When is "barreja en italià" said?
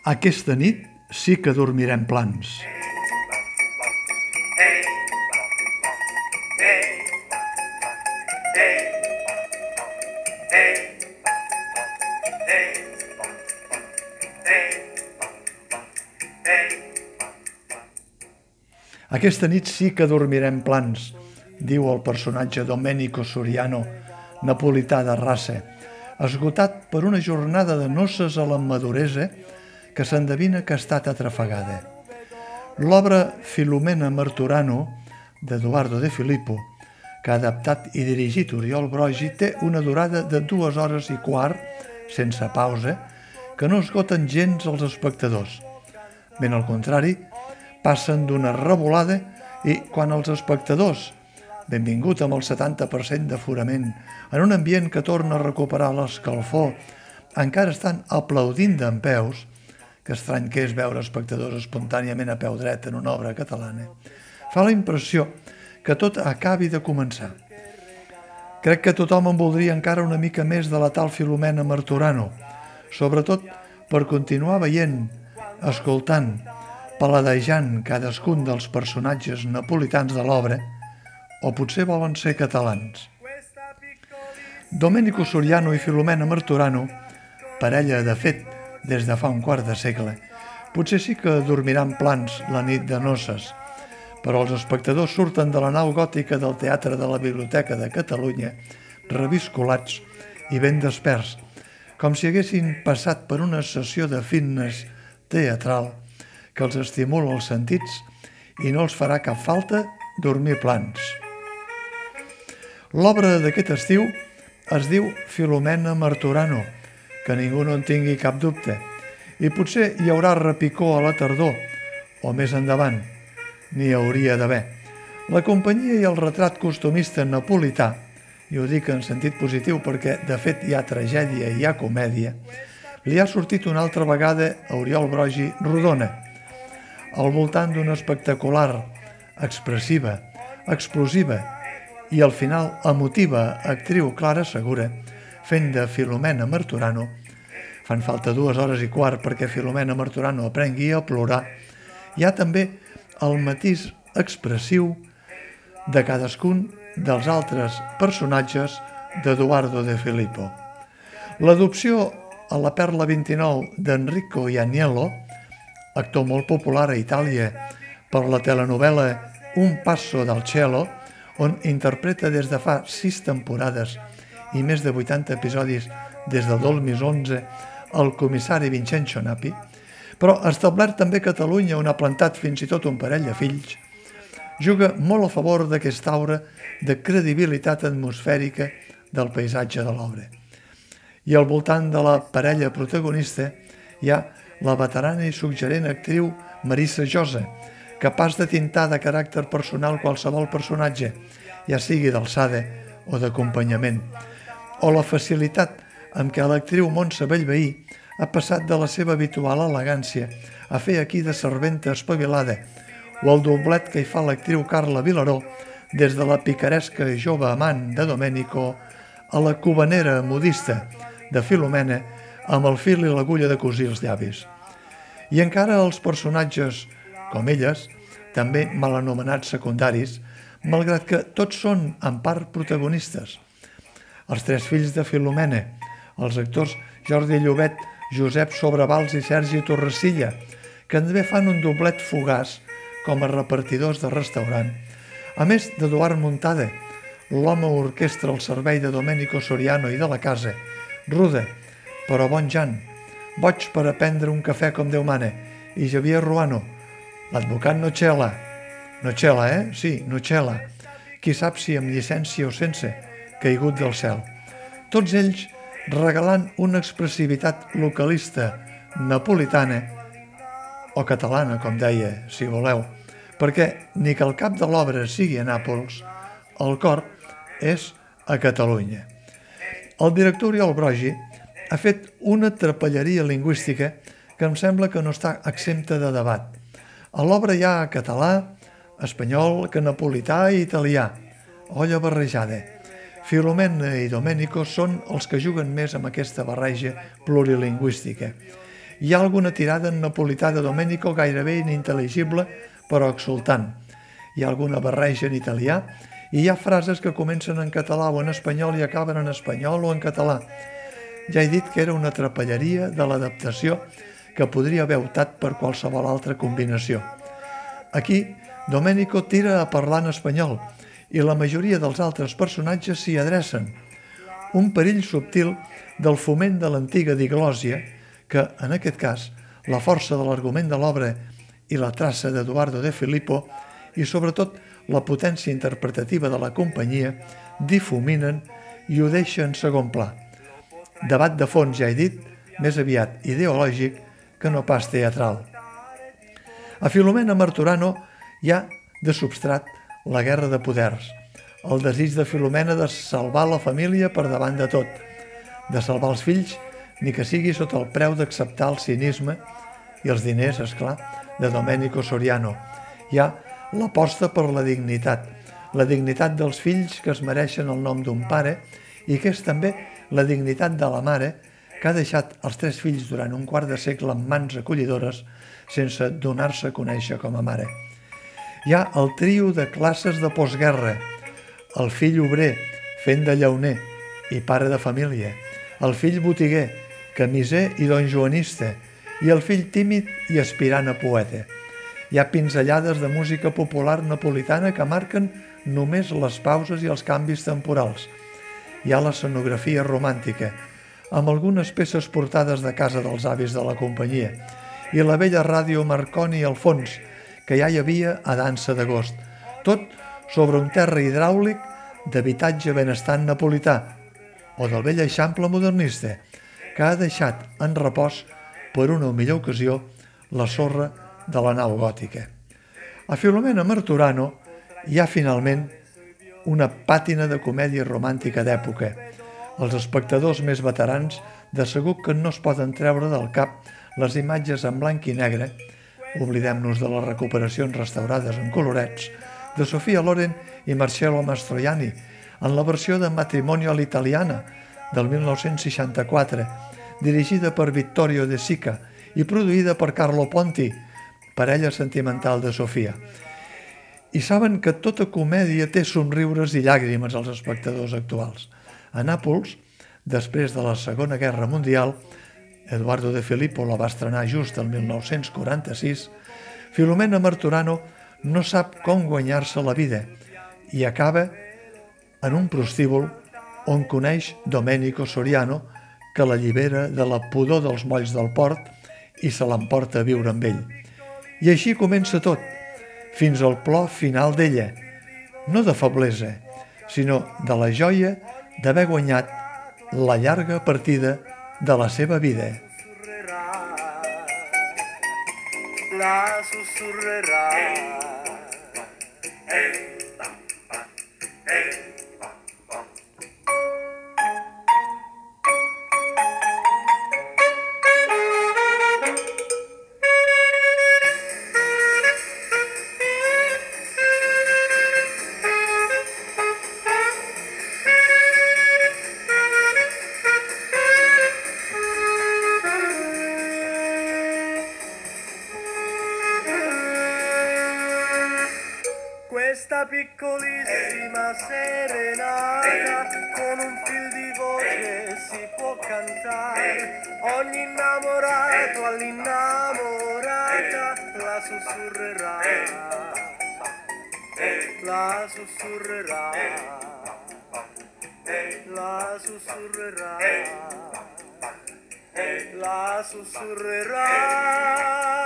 304.82-305.76